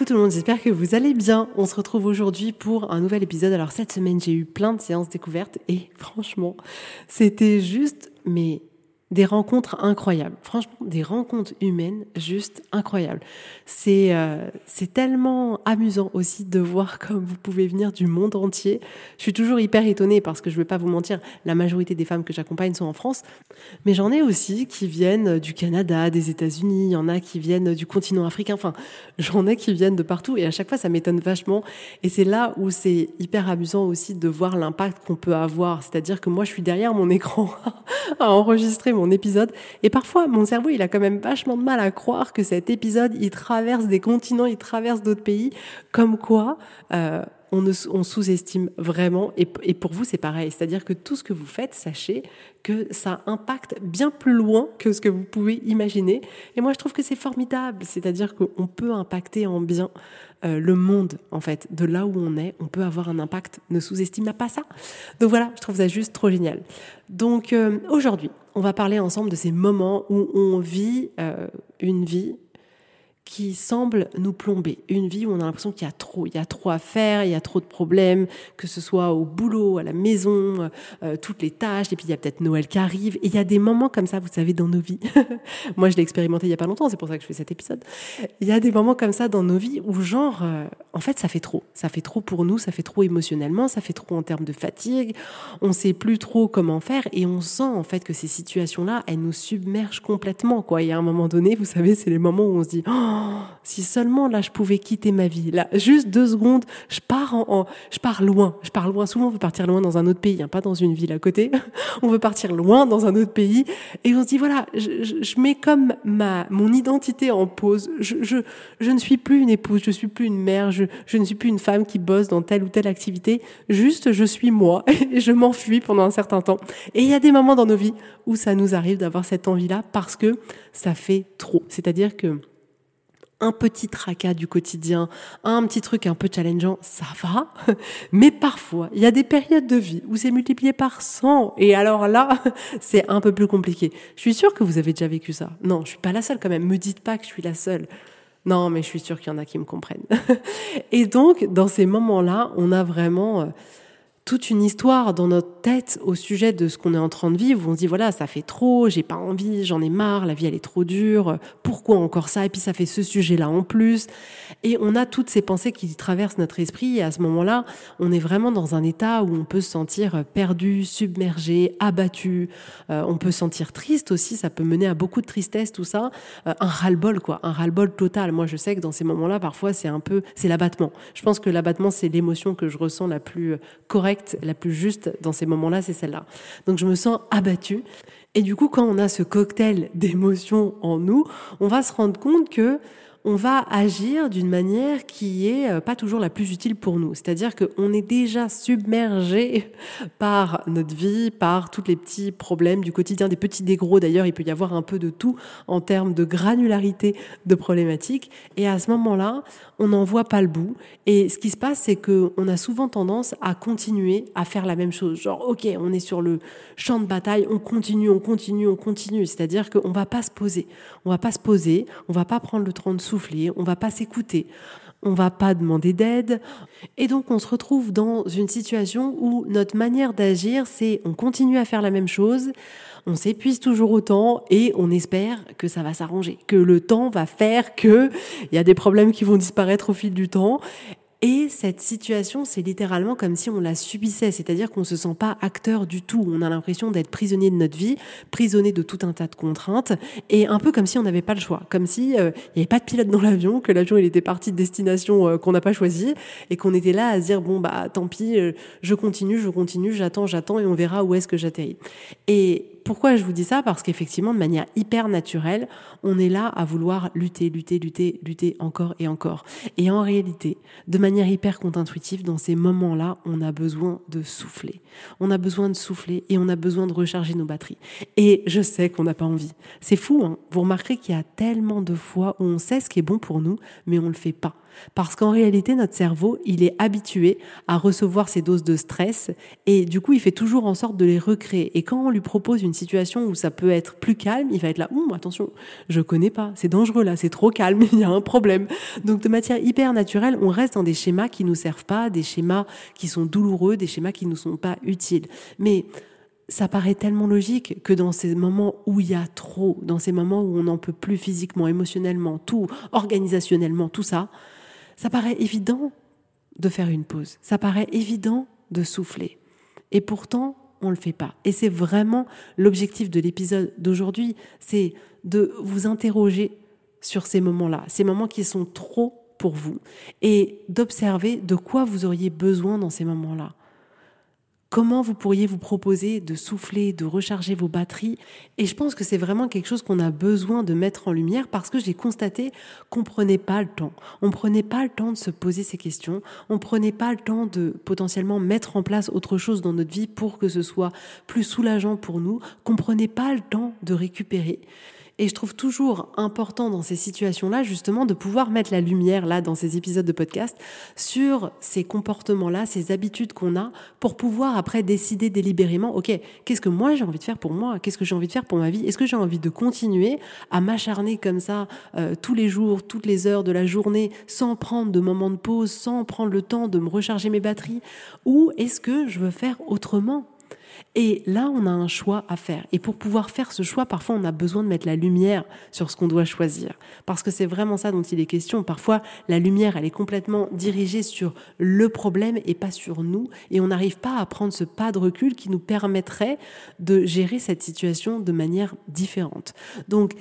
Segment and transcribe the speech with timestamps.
[0.00, 1.46] Coucou tout le monde, j'espère que vous allez bien.
[1.56, 3.52] On se retrouve aujourd'hui pour un nouvel épisode.
[3.52, 6.56] Alors cette semaine, j'ai eu plein de séances découvertes et franchement,
[7.06, 8.62] c'était juste mais
[9.10, 10.36] des rencontres incroyables.
[10.42, 13.20] Franchement, des rencontres humaines juste incroyables.
[13.66, 14.48] C'est euh,
[14.94, 18.80] tellement amusant aussi de voir comme vous pouvez venir du monde entier.
[19.18, 21.94] Je suis toujours hyper étonnée parce que je ne vais pas vous mentir, la majorité
[21.94, 23.22] des femmes que j'accompagne sont en France,
[23.84, 27.40] mais j'en ai aussi qui viennent du Canada, des États-Unis, il y en a qui
[27.40, 28.74] viennent du continent africain, enfin,
[29.18, 31.64] j'en ai qui viennent de partout et à chaque fois ça m'étonne vachement
[32.02, 36.20] et c'est là où c'est hyper amusant aussi de voir l'impact qu'on peut avoir, c'est-à-dire
[36.20, 37.50] que moi je suis derrière mon écran
[38.20, 39.52] à enregistrer épisode.
[39.82, 42.68] Et parfois, mon cerveau, il a quand même vachement de mal à croire que cet
[42.68, 45.50] épisode, il traverse des continents, il traverse d'autres pays.
[45.92, 46.58] Comme quoi,
[46.92, 49.32] euh, on, sous-estime vraiment.
[49.36, 50.50] Et, et, pour vous, c'est pareil.
[50.50, 52.22] C'est-à-dire que tout ce que vous faites, sachez
[52.62, 56.20] que ça impacte bien plus loin que ce que vous pouvez imaginer.
[56.56, 57.84] Et moi, je trouve que c'est formidable.
[57.84, 59.90] C'est-à-dire qu'on peut impacter en bien
[60.44, 62.54] euh, le monde, en fait, de là où on est.
[62.60, 63.60] On peut avoir un impact.
[63.70, 64.62] Ne sous-estime pas ça.
[65.18, 66.62] Donc voilà, je trouve ça juste trop génial.
[67.08, 71.48] Donc euh, aujourd'hui, on va parler ensemble de ces moments où on vit euh,
[71.80, 72.36] une vie
[73.24, 74.78] qui semble nous plomber.
[74.88, 76.78] Une vie où on a l'impression qu'il y a trop, il y a trop à
[76.78, 78.26] faire, il y a trop de problèmes,
[78.56, 80.70] que ce soit au boulot, à la maison,
[81.02, 83.16] euh, toutes les tâches, et puis il y a peut-être Noël qui arrive.
[83.22, 84.98] Et il y a des moments comme ça, vous savez, dans nos vies.
[85.76, 87.34] Moi, je l'ai expérimenté il y a pas longtemps, c'est pour ça que je fais
[87.34, 87.84] cet épisode.
[88.40, 91.18] Il y a des moments comme ça dans nos vies où, genre, euh, en fait,
[91.18, 91.62] ça fait trop.
[91.72, 94.52] Ça fait trop pour nous, ça fait trop émotionnellement, ça fait trop en termes de
[94.52, 95.14] fatigue.
[95.60, 99.20] On sait plus trop comment faire et on sent en fait que ces situations-là, elles
[99.20, 100.62] nous submergent complètement.
[100.62, 100.82] Quoi.
[100.82, 102.82] Y a un moment donné, vous savez, c'est les moments où on se dit.
[102.88, 103.09] Oh,
[103.62, 107.66] si seulement là je pouvais quitter ma vie, là juste deux secondes, je pars en,
[107.90, 109.06] je pars loin, je pars loin.
[109.06, 111.18] Souvent on veut partir loin dans un autre pays, hein, pas dans une ville à
[111.18, 111.50] côté.
[112.02, 113.64] on veut partir loin dans un autre pays
[114.04, 117.90] et on se dit voilà, je, je, mets comme ma mon identité en pause.
[117.98, 118.38] Je, je,
[118.80, 121.34] je ne suis plus une épouse, je suis plus une mère, je, je ne suis
[121.34, 123.42] plus une femme qui bosse dans telle ou telle activité.
[123.68, 126.58] Juste je suis moi et je m'enfuis pendant un certain temps.
[126.94, 127.94] Et il y a des moments dans nos vies
[128.26, 130.38] où ça nous arrive d'avoir cette envie-là parce que
[130.72, 131.62] ça fait trop.
[131.68, 132.40] C'est-à-dire que
[133.40, 135.08] un petit tracas du quotidien,
[135.44, 137.52] un petit truc un peu challengeant, ça va.
[138.12, 141.54] Mais parfois, il y a des périodes de vie où c'est multiplié par 100.
[141.58, 142.42] Et alors là,
[142.80, 143.92] c'est un peu plus compliqué.
[144.16, 145.50] Je suis sûre que vous avez déjà vécu ça.
[145.62, 146.64] Non, je suis pas la seule quand même.
[146.64, 147.86] Me dites pas que je suis la seule.
[148.46, 150.06] Non, mais je suis sûre qu'il y en a qui me comprennent.
[150.92, 153.46] Et donc, dans ces moments-là, on a vraiment euh,
[154.30, 157.36] toute une histoire dans notre tête au sujet de ce qu'on est en train de
[157.36, 160.24] vivre, où on se dit voilà, ça fait trop, j'ai pas envie, j'en ai marre,
[160.24, 162.46] la vie elle est trop dure, pourquoi encore ça?
[162.46, 164.06] Et puis ça fait ce sujet-là en plus.
[164.62, 167.64] Et on a toutes ces pensées qui traversent notre esprit, et à ce moment-là,
[167.98, 172.48] on est vraiment dans un état où on peut se sentir perdu, submergé, abattu,
[172.90, 175.84] euh, on peut se sentir triste aussi, ça peut mener à beaucoup de tristesse, tout
[175.84, 176.10] ça,
[176.46, 178.32] euh, un ras-le-bol quoi, un ras-le-bol total.
[178.32, 180.92] Moi je sais que dans ces moments-là, parfois c'est un peu, c'est l'abattement.
[181.14, 183.56] Je pense que l'abattement c'est l'émotion que je ressens la plus
[183.88, 186.26] correcte la plus juste dans ces moments-là, c'est celle-là.
[186.66, 187.82] Donc je me sens abattue.
[188.34, 191.24] Et du coup, quand on a ce cocktail d'émotions en nous,
[191.58, 192.78] on va se rendre compte que
[193.24, 197.14] on va agir d'une manière qui est euh, pas toujours la plus utile pour nous.
[197.14, 199.70] C'est-à-dire qu'on est déjà submergé
[200.18, 204.00] par notre vie, par tous les petits problèmes du quotidien, des petits, des gros.
[204.00, 205.36] D'ailleurs, il peut y avoir un peu de tout
[205.66, 207.14] en termes de granularité
[207.44, 208.30] de problématiques.
[208.56, 209.44] Et à ce moment-là,
[209.78, 210.76] on n'en voit pas le bout.
[211.04, 214.76] Et ce qui se passe, c'est qu'on a souvent tendance à continuer à faire la
[214.76, 215.20] même chose.
[215.20, 216.38] Genre, OK, on est sur le
[216.76, 219.26] champ de bataille, on continue, on continue, on continue.
[219.26, 220.66] C'est-à-dire qu'on va pas se poser.
[221.04, 223.76] On va pas se poser, on va pas prendre le temps de souffler, on va
[223.76, 224.46] pas s'écouter.
[225.02, 226.40] on va pas demander d'aide.
[226.98, 231.56] Et donc on se retrouve dans une situation où notre manière d'agir, c'est on continue
[231.56, 232.52] à faire la même chose,
[233.06, 237.24] on s'épuise toujours autant et on espère que ça va s'arranger, que le temps va
[237.24, 238.10] faire que
[238.52, 240.60] il y a des problèmes qui vont disparaître au fil du temps
[241.22, 245.14] et cette situation, c'est littéralement comme si on la subissait, c'est-à-dire qu'on ne se sent
[245.18, 246.24] pas acteur du tout.
[246.26, 247.96] On a l'impression d'être prisonnier de notre vie,
[248.30, 249.92] prisonnier de tout un tas de contraintes,
[250.30, 252.62] et un peu comme si on n'avait pas le choix, comme si euh, il n'y
[252.62, 255.52] avait pas de pilote dans l'avion, que l'avion il était parti de destination euh, qu'on
[255.52, 256.14] n'a pas choisie,
[256.48, 259.50] et qu'on était là à se dire bon bah tant pis, euh, je continue, je
[259.50, 261.76] continue, j'attends, j'attends, et on verra où est-ce que j'atterris.
[262.28, 263.62] Et pourquoi je vous dis ça?
[263.62, 265.68] Parce qu'effectivement, de manière hyper naturelle,
[266.02, 269.44] on est là à vouloir lutter, lutter, lutter, lutter encore et encore.
[269.76, 274.80] Et en réalité, de manière hyper contre-intuitive, dans ces moments-là, on a besoin de souffler.
[275.20, 277.78] On a besoin de souffler et on a besoin de recharger nos batteries.
[278.16, 279.52] Et je sais qu'on n'a pas envie.
[279.80, 280.38] C'est fou, hein?
[280.50, 283.18] Vous remarquerez qu'il y a tellement de fois où on sait ce qui est bon
[283.18, 283.56] pour nous,
[283.86, 284.54] mais on ne le fait pas.
[284.94, 287.38] Parce qu'en réalité, notre cerveau, il est habitué
[287.68, 289.30] à recevoir ces doses de stress
[289.66, 291.76] et du coup, il fait toujours en sorte de les recréer.
[291.76, 294.68] Et quand on lui propose une situation où ça peut être plus calme, il va
[294.68, 295.50] être là, ouh, attention,
[295.88, 298.66] je connais pas, c'est dangereux là, c'est trop calme, il y a un problème.
[299.04, 302.22] Donc de matière hyper naturelle, on reste dans des schémas qui nous servent pas, des
[302.22, 305.26] schémas qui sont douloureux, des schémas qui nous sont pas utiles.
[305.58, 305.84] Mais
[306.50, 310.12] ça paraît tellement logique que dans ces moments où il y a trop, dans ces
[310.12, 314.28] moments où on n'en peut plus physiquement, émotionnellement, tout, organisationnellement, tout ça,
[315.00, 315.92] ça paraît évident
[316.58, 317.38] de faire une pause.
[317.40, 319.38] Ça paraît évident de souffler.
[319.92, 321.34] Et pourtant, on ne le fait pas.
[321.46, 322.26] Et c'est vraiment
[322.58, 324.92] l'objectif de l'épisode d'aujourd'hui, c'est
[325.24, 326.58] de vous interroger
[327.00, 329.78] sur ces moments-là, ces moments qui sont trop pour vous,
[330.20, 333.54] et d'observer de quoi vous auriez besoin dans ces moments-là.
[334.70, 338.16] Comment vous pourriez vous proposer de souffler, de recharger vos batteries?
[338.56, 341.48] Et je pense que c'est vraiment quelque chose qu'on a besoin de mettre en lumière
[341.48, 342.52] parce que j'ai constaté
[342.88, 343.92] qu'on prenait pas le temps.
[344.22, 346.22] On prenait pas le temps de se poser ces questions.
[346.50, 350.06] On prenait pas le temps de potentiellement mettre en place autre chose dans notre vie
[350.06, 350.92] pour que ce soit
[351.26, 352.38] plus soulageant pour nous.
[352.62, 354.60] Qu'on prenait pas le temps de récupérer.
[355.20, 359.42] Et je trouve toujours important dans ces situations-là, justement, de pouvoir mettre la lumière, là,
[359.42, 360.56] dans ces épisodes de podcast,
[360.96, 363.70] sur ces comportements-là, ces habitudes qu'on a,
[364.00, 366.10] pour pouvoir après décider délibérément, OK,
[366.46, 367.78] qu'est-ce que moi j'ai envie de faire pour moi?
[367.78, 368.86] Qu'est-ce que j'ai envie de faire pour ma vie?
[368.86, 370.18] Est-ce que j'ai envie de continuer
[370.50, 371.68] à m'acharner comme ça
[371.98, 375.36] euh, tous les jours, toutes les heures de la journée, sans prendre de moments de
[375.36, 377.82] pause, sans prendre le temps de me recharger mes batteries?
[378.24, 380.24] Ou est-ce que je veux faire autrement?
[380.94, 382.66] Et là, on a un choix à faire.
[382.72, 385.90] Et pour pouvoir faire ce choix, parfois, on a besoin de mettre la lumière sur
[385.90, 386.72] ce qu'on doit choisir.
[387.06, 388.62] Parce que c'est vraiment ça dont il est question.
[388.62, 393.28] Parfois, la lumière, elle est complètement dirigée sur le problème et pas sur nous.
[393.50, 396.38] Et on n'arrive pas à prendre ce pas de recul qui nous permettrait
[396.78, 399.54] de gérer cette situation de manière différente.
[399.88, 400.14] Donc,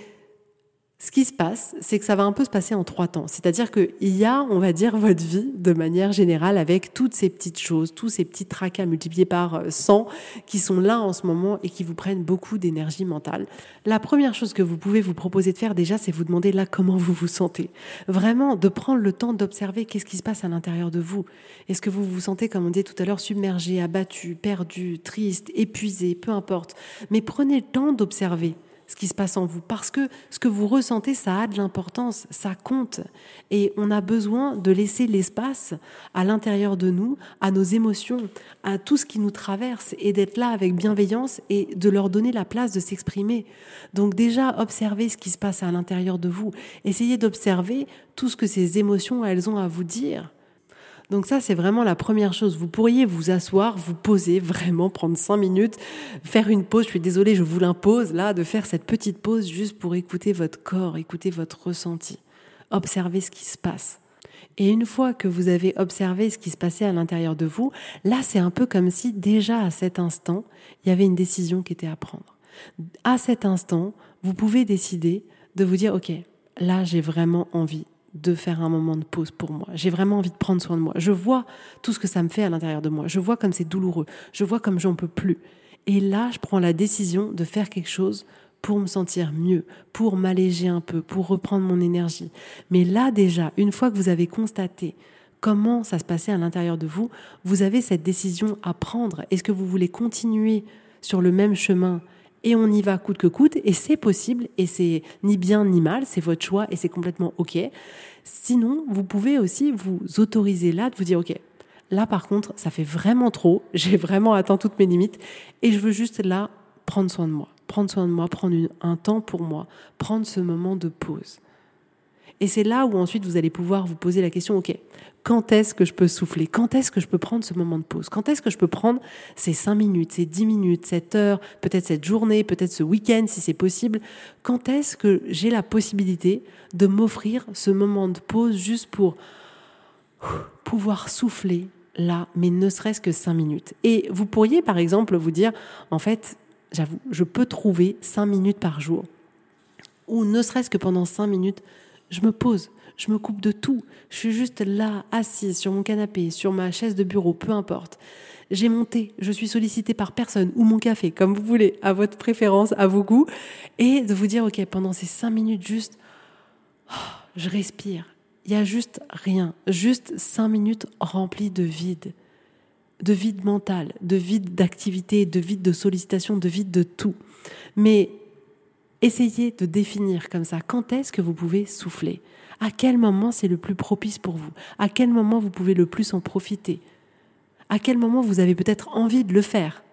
[1.02, 3.26] ce qui se passe, c'est que ça va un peu se passer en trois temps.
[3.28, 7.30] C'est-à-dire qu'il y a, on va dire, votre vie de manière générale avec toutes ces
[7.30, 10.08] petites choses, tous ces petits tracas multipliés par 100
[10.46, 13.48] qui sont là en ce moment et qui vous prennent beaucoup d'énergie mentale.
[13.86, 16.66] La première chose que vous pouvez vous proposer de faire déjà, c'est vous demander là
[16.66, 17.70] comment vous vous sentez.
[18.10, 21.24] Vraiment, de prendre le temps d'observer qu'est-ce qui se passe à l'intérieur de vous.
[21.70, 25.50] Est-ce que vous vous sentez, comme on dit tout à l'heure, submergé, abattu, perdu, triste,
[25.56, 26.76] épuisé, peu importe.
[27.10, 28.56] Mais prenez le temps d'observer
[28.90, 29.62] ce qui se passe en vous.
[29.62, 33.02] Parce que ce que vous ressentez, ça a de l'importance, ça compte.
[33.52, 35.76] Et on a besoin de laisser l'espace
[36.16, 38.30] à l'intérieur de nous, à nos émotions,
[38.64, 42.32] à tout ce qui nous traverse, et d'être là avec bienveillance et de leur donner
[42.32, 43.46] la place de s'exprimer.
[43.94, 46.52] Donc déjà, observez ce qui se passe à l'intérieur de vous.
[46.84, 50.32] Essayez d'observer tout ce que ces émotions, elles ont à vous dire.
[51.10, 52.58] Donc ça, c'est vraiment la première chose.
[52.58, 55.78] Vous pourriez vous asseoir, vous poser, vraiment prendre cinq minutes,
[56.24, 56.86] faire une pause.
[56.86, 60.34] Je suis désolée, je vous l'impose là, de faire cette petite pause juste pour écouter
[60.34, 62.20] votre corps, écouter votre ressenti,
[62.70, 64.00] observer ce qui se passe.
[64.58, 67.72] Et une fois que vous avez observé ce qui se passait à l'intérieur de vous,
[68.04, 70.44] là, c'est un peu comme si déjà à cet instant,
[70.84, 72.38] il y avait une décision qui était à prendre.
[73.04, 75.24] À cet instant, vous pouvez décider
[75.56, 76.12] de vous dire, OK,
[76.60, 79.68] là, j'ai vraiment envie de faire un moment de pause pour moi.
[79.74, 80.94] J'ai vraiment envie de prendre soin de moi.
[80.96, 81.46] Je vois
[81.82, 83.08] tout ce que ça me fait à l'intérieur de moi.
[83.08, 84.06] Je vois comme c'est douloureux.
[84.34, 85.38] Je vois comme j'en peux plus.
[85.88, 88.26] Et là, je prends la décision de faire quelque chose
[88.62, 92.32] pour me sentir mieux, pour m'alléger un peu, pour reprendre mon énergie.
[92.72, 94.96] Mais là déjà, une fois que vous avez constaté
[95.40, 97.10] comment ça se passait à l'intérieur de vous,
[97.46, 99.24] vous avez cette décision à prendre.
[99.32, 100.66] Est-ce que vous voulez continuer
[101.02, 102.02] sur le même chemin
[102.44, 105.82] et on y va coûte que coûte, et c'est possible, et c'est ni bien ni
[105.82, 107.58] mal, c'est votre choix, et c'est complètement OK.
[108.24, 111.34] Sinon, vous pouvez aussi vous autoriser là de vous dire OK,
[111.92, 115.20] là par contre, ça fait vraiment trop, j'ai vraiment atteint toutes mes limites,
[115.62, 116.50] et je veux juste là
[116.86, 119.68] prendre soin de moi, prendre soin de moi, prendre un temps pour moi,
[119.98, 121.40] prendre ce moment de pause.
[122.42, 124.74] Et c'est là où ensuite vous allez pouvoir vous poser la question, OK,
[125.24, 126.48] quand est-ce que je peux souffler?
[126.48, 128.08] Quand est-ce que je peux prendre ce moment de pause?
[128.08, 129.02] Quand est-ce que je peux prendre
[129.36, 133.42] ces 5 minutes, ces 10 minutes, cette heure, peut-être cette journée, peut-être ce week-end si
[133.42, 134.00] c'est possible?
[134.42, 136.44] Quand est-ce que j'ai la possibilité
[136.74, 139.18] de m'offrir ce moment de pause juste pour
[140.64, 143.74] pouvoir souffler là, mais ne serait-ce que 5 minutes?
[143.84, 145.52] Et vous pourriez par exemple vous dire,
[145.92, 146.38] en fait,
[146.72, 149.04] j'avoue, je peux trouver 5 minutes par jour,
[150.08, 151.62] ou ne serait-ce que pendant 5 minutes,
[152.10, 153.84] je me pose, je me coupe de tout.
[154.10, 157.98] Je suis juste là, assise sur mon canapé, sur ma chaise de bureau, peu importe.
[158.52, 161.94] J'ai mon thé, je suis sollicitée par personne, ou mon café, comme vous voulez, à
[161.94, 163.28] votre préférence, à vos goûts,
[163.78, 166.00] et de vous dire, OK, pendant ces cinq minutes, juste,
[166.92, 166.96] oh,
[167.36, 168.06] je respire.
[168.46, 172.14] Il y a juste rien, juste cinq minutes remplies de vide,
[173.04, 177.16] de vide mental, de vide d'activité, de vide de sollicitation, de vide de tout.
[177.76, 178.10] Mais
[179.02, 182.22] essayez de définir comme ça quand est-ce que vous pouvez souffler?
[182.60, 184.52] À quel moment c'est le plus propice pour vous?
[184.78, 186.82] À quel moment vous pouvez le plus en profiter?
[187.70, 189.84] À quel moment vous avez peut-être envie de le faire?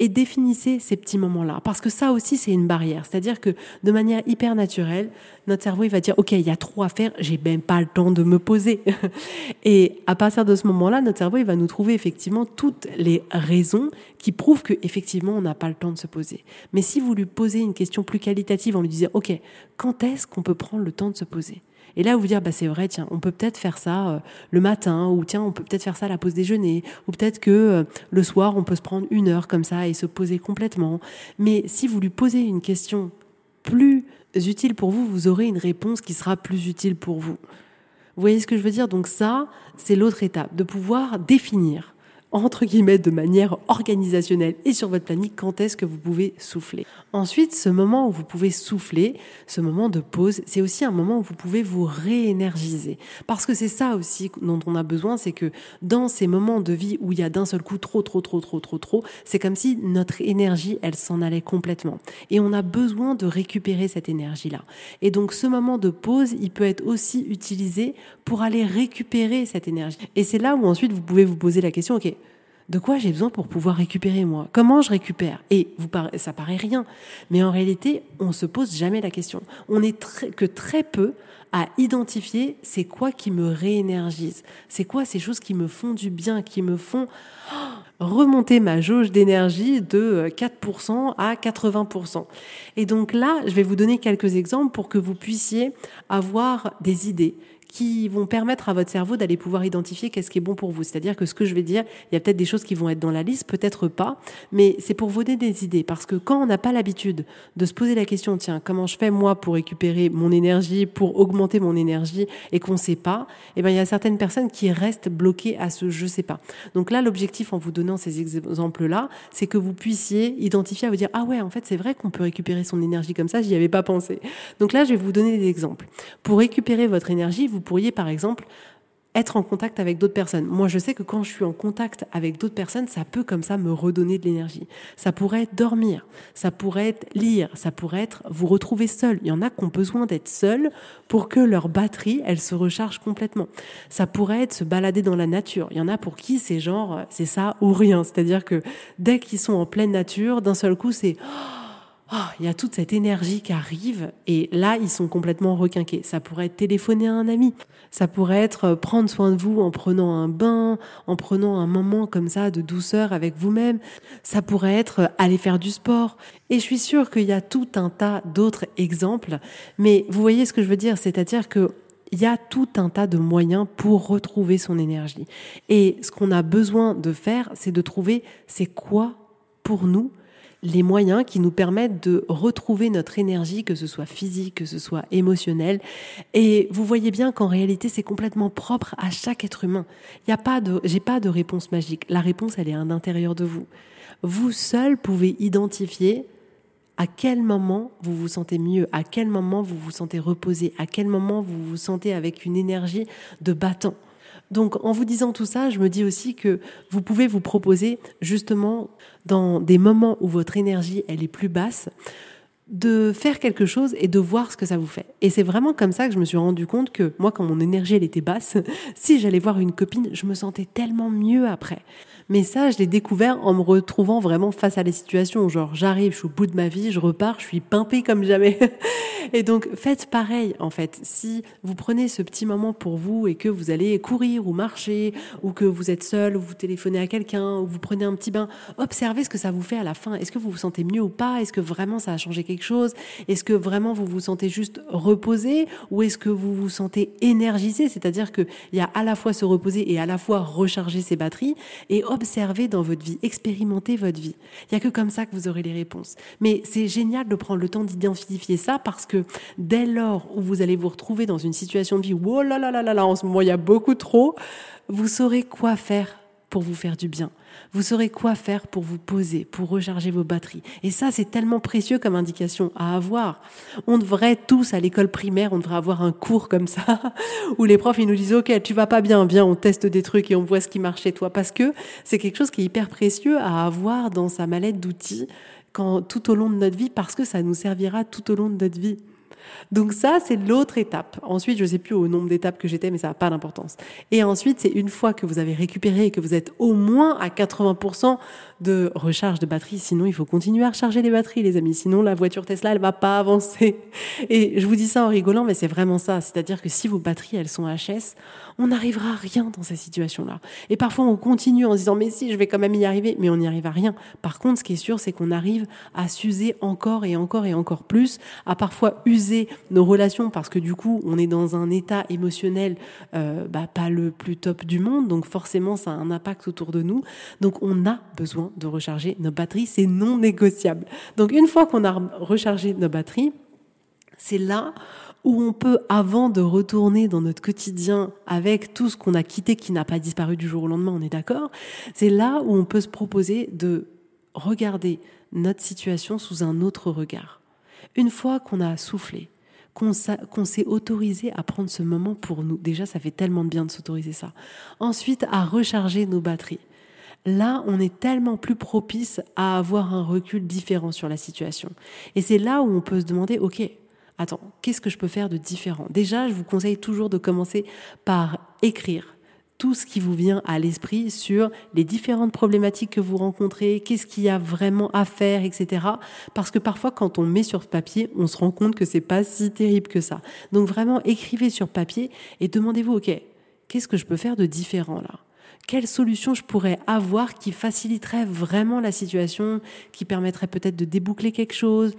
[0.00, 1.60] Et définissez ces petits moments-là.
[1.62, 3.06] Parce que ça aussi, c'est une barrière.
[3.06, 5.10] C'est-à-dire que de manière hyper naturelle,
[5.46, 7.80] notre cerveau, il va dire, OK, il y a trop à faire, j'ai même pas
[7.80, 8.80] le temps de me poser.
[9.64, 13.22] et à partir de ce moment-là, notre cerveau, il va nous trouver effectivement toutes les
[13.30, 16.44] raisons qui prouvent qu'effectivement, on n'a pas le temps de se poser.
[16.72, 19.32] Mais si vous lui posez une question plus qualitative en lui disant, OK,
[19.76, 21.62] quand est-ce qu'on peut prendre le temps de se poser?
[21.96, 24.18] Et là, vous dire, bah, c'est vrai, tiens, on peut peut-être faire ça euh,
[24.50, 27.38] le matin, ou tiens, on peut peut-être faire ça à la pause déjeuner, ou peut-être
[27.38, 30.38] que euh, le soir, on peut se prendre une heure comme ça et se poser
[30.38, 31.00] complètement.
[31.38, 33.10] Mais si vous lui posez une question
[33.62, 37.38] plus utile pour vous, vous aurez une réponse qui sera plus utile pour vous.
[38.16, 38.88] Vous voyez ce que je veux dire?
[38.88, 41.93] Donc ça, c'est l'autre étape, de pouvoir définir
[42.34, 46.84] entre guillemets, de manière organisationnelle et sur votre planning, quand est-ce que vous pouvez souffler?
[47.12, 49.14] Ensuite, ce moment où vous pouvez souffler,
[49.46, 52.98] ce moment de pause, c'est aussi un moment où vous pouvez vous réénergiser.
[53.28, 56.72] Parce que c'est ça aussi dont on a besoin, c'est que dans ces moments de
[56.72, 59.38] vie où il y a d'un seul coup trop, trop, trop, trop, trop, trop, c'est
[59.38, 62.00] comme si notre énergie, elle s'en allait complètement.
[62.32, 64.64] Et on a besoin de récupérer cette énergie-là.
[65.02, 69.68] Et donc, ce moment de pause, il peut être aussi utilisé pour aller récupérer cette
[69.68, 69.98] énergie.
[70.16, 72.12] Et c'est là où ensuite vous pouvez vous poser la question, OK,
[72.68, 74.48] de quoi j'ai besoin pour pouvoir récupérer moi?
[74.52, 75.42] Comment je récupère?
[75.50, 75.68] Et
[76.16, 76.86] ça paraît rien,
[77.30, 79.42] mais en réalité, on se pose jamais la question.
[79.68, 79.98] On est
[80.34, 81.14] que très peu
[81.54, 86.10] à identifier c'est quoi qui me réénergise, c'est quoi ces choses qui me font du
[86.10, 87.06] bien, qui me font
[87.52, 87.56] oh,
[88.00, 92.26] remonter ma jauge d'énergie de 4% à 80%.
[92.76, 95.72] Et donc là, je vais vous donner quelques exemples pour que vous puissiez
[96.08, 97.36] avoir des idées
[97.74, 100.84] qui vont permettre à votre cerveau d'aller pouvoir identifier qu'est-ce qui est bon pour vous.
[100.84, 102.88] C'est-à-dire que ce que je vais dire, il y a peut-être des choses qui vont
[102.88, 104.20] être dans la liste, peut-être pas,
[104.52, 105.82] mais c'est pour vous donner des idées.
[105.82, 107.24] Parce que quand on n'a pas l'habitude
[107.56, 111.18] de se poser la question, tiens, comment je fais moi pour récupérer mon énergie, pour
[111.18, 113.26] augmenter mon énergie, et qu'on ne sait pas,
[113.56, 116.38] eh ben, il y a certaines personnes qui restent bloquées à ce je sais pas.
[116.76, 120.96] Donc là, l'objectif en vous donnant ces exemples-là, c'est que vous puissiez identifier à vous
[120.96, 123.56] dire, ah ouais, en fait, c'est vrai qu'on peut récupérer son énergie comme ça, j'y
[123.56, 124.20] avais pas pensé.
[124.60, 125.86] Donc là, je vais vous donner des exemples.
[126.22, 128.46] Pour récupérer votre énergie, vous pourriez par exemple
[129.14, 130.44] être en contact avec d'autres personnes.
[130.44, 133.44] Moi, je sais que quand je suis en contact avec d'autres personnes, ça peut comme
[133.44, 134.66] ça me redonner de l'énergie.
[134.96, 139.20] Ça pourrait être dormir, ça pourrait être lire, ça pourrait être vous retrouver seul.
[139.22, 140.70] Il y en a qui ont besoin d'être seuls
[141.06, 143.46] pour que leur batterie, elle se recharge complètement.
[143.88, 145.68] Ça pourrait être se balader dans la nature.
[145.70, 148.02] Il y en a pour qui c'est genre, c'est ça ou rien.
[148.02, 148.62] C'est-à-dire que
[148.98, 151.16] dès qu'ils sont en pleine nature, d'un seul coup, c'est...
[151.20, 151.63] Oh,
[152.38, 156.02] il y a toute cette énergie qui arrive et là, ils sont complètement requinqués.
[156.04, 157.54] Ça pourrait être téléphoner à un ami,
[157.90, 161.66] ça pourrait être euh, prendre soin de vous en prenant un bain, en prenant un
[161.66, 163.78] moment comme ça de douceur avec vous-même,
[164.22, 166.16] ça pourrait être euh, aller faire du sport.
[166.50, 169.38] Et je suis sûre qu'il y a tout un tas d'autres exemples,
[169.78, 171.70] mais vous voyez ce que je veux dire, c'est-à-dire que
[172.12, 175.26] il y a tout un tas de moyens pour retrouver son énergie.
[175.68, 179.14] Et ce qu'on a besoin de faire, c'est de trouver c'est quoi
[179.64, 180.12] pour nous
[180.64, 184.78] les moyens qui nous permettent de retrouver notre énergie, que ce soit physique, que ce
[184.78, 185.80] soit émotionnelle.
[186.32, 189.84] Et vous voyez bien qu'en réalité, c'est complètement propre à chaque être humain.
[190.20, 192.06] Il n'y a pas de, j'ai pas de réponse magique.
[192.08, 193.66] La réponse, elle est à l'intérieur de vous.
[194.22, 196.26] Vous seul pouvez identifier
[196.96, 200.86] à quel moment vous vous sentez mieux, à quel moment vous vous sentez reposé, à
[200.86, 203.06] quel moment vous vous sentez avec une énergie
[203.42, 203.94] de battant.
[204.50, 206.60] Donc en vous disant tout ça, je me dis aussi que
[206.90, 208.90] vous pouvez vous proposer justement
[209.26, 211.88] dans des moments où votre énergie elle est plus basse
[212.68, 215.06] de faire quelque chose et de voir ce que ça vous fait.
[215.20, 217.60] Et c'est vraiment comme ça que je me suis rendu compte que moi, quand mon
[217.60, 218.56] énergie elle était basse,
[218.94, 221.82] si j'allais voir une copine, je me sentais tellement mieux après.
[222.30, 225.48] Mais ça, je l'ai découvert en me retrouvant vraiment face à la situation.
[225.48, 228.24] Genre, j'arrive, je suis au bout de ma vie, je repars, je suis pimpée comme
[228.24, 228.58] jamais.
[229.32, 231.00] Et donc, faites pareil, en fait.
[231.02, 235.12] Si vous prenez ce petit moment pour vous et que vous allez courir ou marcher,
[235.42, 238.30] ou que vous êtes seul, ou vous téléphonez à quelqu'un, ou vous prenez un petit
[238.30, 240.14] bain, observez ce que ça vous fait à la fin.
[240.14, 241.40] Est-ce que vous vous sentez mieux ou pas?
[241.40, 242.94] Est-ce que vraiment ça a changé quelque chose?
[243.28, 245.66] Est-ce que vraiment vous vous sentez juste reposé?
[245.90, 247.88] Ou est-ce que vous vous sentez énergisé?
[247.88, 251.16] C'est-à-dire qu'il y a à la fois se reposer et à la fois recharger ses
[251.16, 251.54] batteries
[252.14, 254.34] observer dans votre vie, expérimenter votre vie.
[254.62, 256.14] Il n'y a que comme ça que vous aurez les réponses.
[256.40, 259.24] Mais c'est génial de prendre le temps d'identifier ça parce que
[259.58, 262.58] dès lors où vous allez vous retrouver dans une situation de vie où oh là
[262.58, 264.34] là là là là, en ce moment il y a beaucoup trop,
[264.88, 266.23] vous saurez quoi faire
[266.54, 267.32] pour vous faire du bien.
[267.72, 270.62] Vous saurez quoi faire pour vous poser, pour recharger vos batteries.
[270.84, 273.40] Et ça, c'est tellement précieux comme indication à avoir.
[273.88, 277.12] On devrait tous, à l'école primaire, on devrait avoir un cours comme ça,
[277.58, 280.02] où les profs, ils nous disent, OK, tu vas pas bien, viens, on teste des
[280.02, 281.28] trucs et on voit ce qui marche chez toi.
[281.28, 285.26] Parce que c'est quelque chose qui est hyper précieux à avoir dans sa mallette d'outils
[285.72, 288.48] quand, tout au long de notre vie, parce que ça nous servira tout au long
[288.48, 288.98] de notre vie.
[289.72, 291.18] Donc ça, c'est l'autre étape.
[291.22, 293.76] Ensuite, je sais plus au nombre d'étapes que j'étais, mais ça n'a pas d'importance.
[294.10, 297.16] Et ensuite, c'est une fois que vous avez récupéré et que vous êtes au moins
[297.18, 298.18] à 80%
[298.64, 299.78] de recharge de batterie.
[299.78, 301.74] Sinon, il faut continuer à recharger les batteries, les amis.
[301.74, 303.76] Sinon, la voiture Tesla, elle va pas avancer.
[304.28, 306.20] Et je vous dis ça en rigolant, mais c'est vraiment ça.
[306.20, 308.16] C'est-à-dire que si vos batteries, elles sont HS,
[308.58, 310.40] on n'arrivera à rien dans ces situations-là.
[310.70, 313.16] Et parfois, on continue en se disant, mais si, je vais quand même y arriver,
[313.18, 313.94] mais on n'y arrive à rien.
[314.22, 317.54] Par contre, ce qui est sûr, c'est qu'on arrive à s'user encore et encore et
[317.54, 321.70] encore plus, à parfois user nos relations parce que du coup, on est dans un
[321.70, 322.76] état émotionnel
[323.14, 326.70] euh, bah, pas le plus top du monde, donc forcément, ça a un impact autour
[326.70, 327.02] de nous.
[327.40, 330.86] Donc, on a besoin de recharger nos batteries, c'est non négociable.
[331.16, 333.32] Donc, une fois qu'on a rechargé nos batteries,
[334.18, 334.74] c'est là
[335.24, 339.56] où on peut, avant de retourner dans notre quotidien avec tout ce qu'on a quitté
[339.56, 341.50] qui n'a pas disparu du jour au lendemain, on est d'accord,
[341.94, 343.88] c'est là où on peut se proposer de
[344.34, 345.00] regarder
[345.32, 347.40] notre situation sous un autre regard.
[347.96, 349.30] Une fois qu'on a soufflé,
[349.72, 353.64] qu'on s'est autorisé à prendre ce moment pour nous, déjà ça fait tellement de bien
[353.64, 354.32] de s'autoriser ça.
[354.78, 356.60] Ensuite, à recharger nos batteries.
[357.26, 361.70] Là, on est tellement plus propice à avoir un recul différent sur la situation.
[362.14, 363.62] Et c'est là où on peut se demander, OK,
[364.18, 365.86] attends, qu'est-ce que je peux faire de différent?
[365.90, 367.64] Déjà, je vous conseille toujours de commencer
[368.04, 369.16] par écrire
[369.56, 374.06] tout ce qui vous vient à l'esprit sur les différentes problématiques que vous rencontrez, qu'est-ce
[374.06, 375.86] qu'il y a vraiment à faire, etc.
[376.34, 379.24] Parce que parfois, quand on met sur papier, on se rend compte que c'est pas
[379.24, 380.20] si terrible que ça.
[380.52, 383.10] Donc vraiment, écrivez sur papier et demandez-vous, ok,
[383.68, 385.23] qu'est-ce que je peux faire de différent là?
[385.66, 389.60] Quelle solution je pourrais avoir qui faciliterait vraiment la situation,
[389.92, 391.94] qui permettrait peut-être de déboucler quelque chose?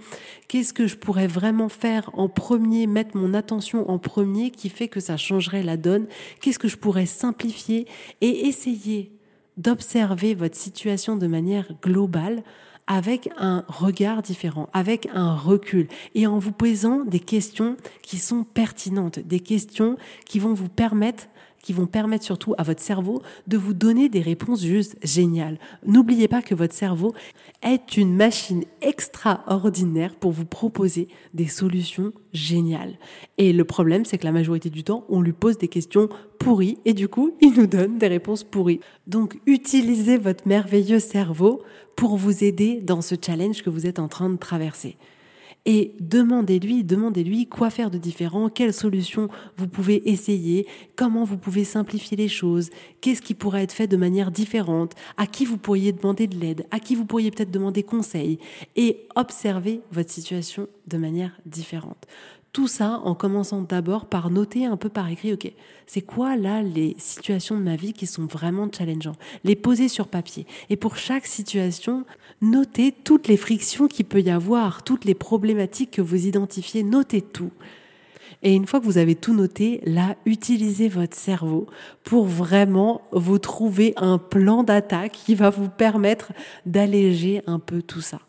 [0.48, 4.88] Qu'est-ce que je pourrais vraiment faire en premier, mettre mon attention en premier qui fait
[4.88, 6.06] que ça changerait la donne?
[6.40, 7.86] Qu'est-ce que je pourrais simplifier
[8.20, 9.12] et essayer
[9.56, 12.42] d'observer votre situation de manière globale
[12.86, 18.44] avec un regard différent, avec un recul et en vous posant des questions qui sont
[18.44, 21.24] pertinentes, des questions qui vont vous permettre
[21.66, 25.58] qui vont permettre surtout à votre cerveau de vous donner des réponses juste géniales.
[25.84, 27.12] N'oubliez pas que votre cerveau
[27.60, 32.96] est une machine extraordinaire pour vous proposer des solutions géniales.
[33.36, 36.78] Et le problème, c'est que la majorité du temps, on lui pose des questions pourries
[36.84, 38.78] et du coup, il nous donne des réponses pourries.
[39.08, 41.62] Donc, utilisez votre merveilleux cerveau
[41.96, 44.96] pour vous aider dans ce challenge que vous êtes en train de traverser
[45.66, 51.64] et demandez-lui, demandez-lui quoi faire de différent, quelles solutions vous pouvez essayer, comment vous pouvez
[51.64, 55.92] simplifier les choses, qu'est-ce qui pourrait être fait de manière différente, à qui vous pourriez
[55.92, 58.38] demander de l'aide, à qui vous pourriez peut-être demander conseil
[58.76, 62.06] et observer votre situation de manière différente.
[62.56, 65.52] Tout ça en commençant d'abord par noter un peu par écrit, ok,
[65.86, 69.18] c'est quoi là les situations de ma vie qui sont vraiment challengeantes?
[69.44, 70.46] Les poser sur papier.
[70.70, 72.06] Et pour chaque situation,
[72.40, 77.20] notez toutes les frictions qu'il peut y avoir, toutes les problématiques que vous identifiez, notez
[77.20, 77.50] tout.
[78.42, 81.66] Et une fois que vous avez tout noté, là, utilisez votre cerveau
[82.04, 86.32] pour vraiment vous trouver un plan d'attaque qui va vous permettre
[86.64, 88.20] d'alléger un peu tout ça.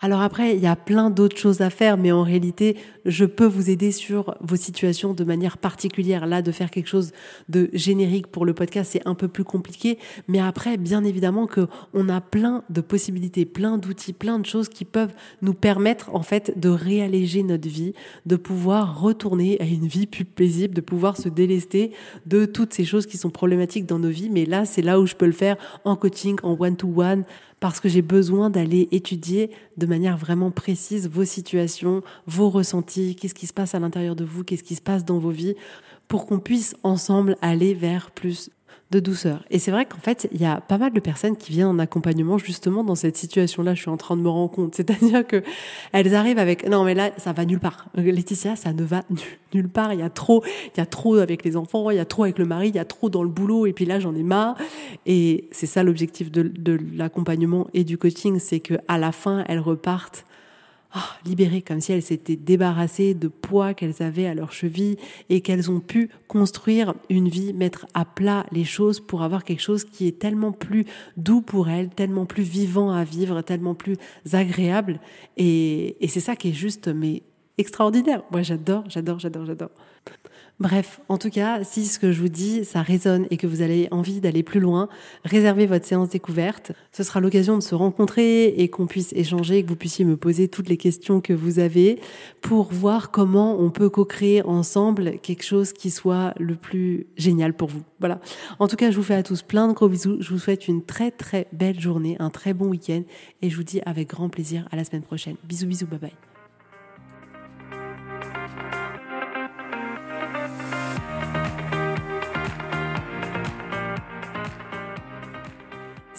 [0.00, 3.46] Alors après, il y a plein d'autres choses à faire, mais en réalité, je peux
[3.46, 6.26] vous aider sur vos situations de manière particulière.
[6.26, 7.12] Là, de faire quelque chose
[7.48, 9.98] de générique pour le podcast, c'est un peu plus compliqué.
[10.28, 14.68] Mais après, bien évidemment que on a plein de possibilités, plein d'outils, plein de choses
[14.68, 17.92] qui peuvent nous permettre, en fait, de réalléger notre vie,
[18.26, 21.92] de pouvoir retourner à une vie plus paisible, de pouvoir se délester
[22.26, 24.30] de toutes ces choses qui sont problématiques dans nos vies.
[24.30, 27.24] Mais là, c'est là où je peux le faire en coaching, en one-to-one,
[27.64, 33.32] parce que j'ai besoin d'aller étudier de manière vraiment précise vos situations, vos ressentis, qu'est-ce
[33.32, 35.54] qui se passe à l'intérieur de vous, qu'est-ce qui se passe dans vos vies,
[36.06, 38.50] pour qu'on puisse ensemble aller vers plus
[38.90, 39.44] de douceur.
[39.50, 41.78] Et c'est vrai qu'en fait, il y a pas mal de personnes qui viennent en
[41.78, 43.74] accompagnement justement dans cette situation-là.
[43.74, 44.74] Je suis en train de me rendre compte.
[44.76, 45.42] C'est-à-dire que
[45.92, 47.86] elles arrivent avec non mais là ça va nulle part.
[47.94, 49.02] Laetitia, ça ne va
[49.52, 49.92] nulle part.
[49.92, 50.44] Il y a trop,
[50.74, 52.74] il y a trop avec les enfants, il y a trop avec le mari, il
[52.74, 53.66] y a trop dans le boulot.
[53.66, 54.56] Et puis là j'en ai marre.
[55.06, 59.44] Et c'est ça l'objectif de, de l'accompagnement et du coaching, c'est que à la fin
[59.48, 60.24] elles repartent
[60.96, 64.96] oh, libérées, comme si elles s'étaient débarrassées de poids qu'elles avaient à leur cheville
[65.28, 69.62] et qu'elles ont pu construire une vie, mettre à plat les choses pour avoir quelque
[69.62, 70.84] chose qui est tellement plus
[71.16, 73.96] doux pour elles, tellement plus vivant à vivre, tellement plus
[74.32, 75.00] agréable.
[75.36, 77.22] Et, et c'est ça qui est juste, mais
[77.58, 78.22] extraordinaire.
[78.30, 79.70] Moi, j'adore, j'adore, j'adore, j'adore.
[80.60, 83.60] Bref, en tout cas, si ce que je vous dis, ça résonne et que vous
[83.60, 84.88] avez envie d'aller plus loin,
[85.24, 86.70] réservez votre séance découverte.
[86.92, 90.46] Ce sera l'occasion de se rencontrer et qu'on puisse échanger, que vous puissiez me poser
[90.46, 91.98] toutes les questions que vous avez
[92.40, 97.68] pour voir comment on peut co-créer ensemble quelque chose qui soit le plus génial pour
[97.68, 97.82] vous.
[97.98, 98.20] Voilà.
[98.60, 100.18] En tout cas, je vous fais à tous plein de gros bisous.
[100.20, 103.02] Je vous souhaite une très très belle journée, un très bon week-end
[103.42, 105.34] et je vous dis avec grand plaisir à la semaine prochaine.
[105.42, 106.33] Bisous bisous, bye bye.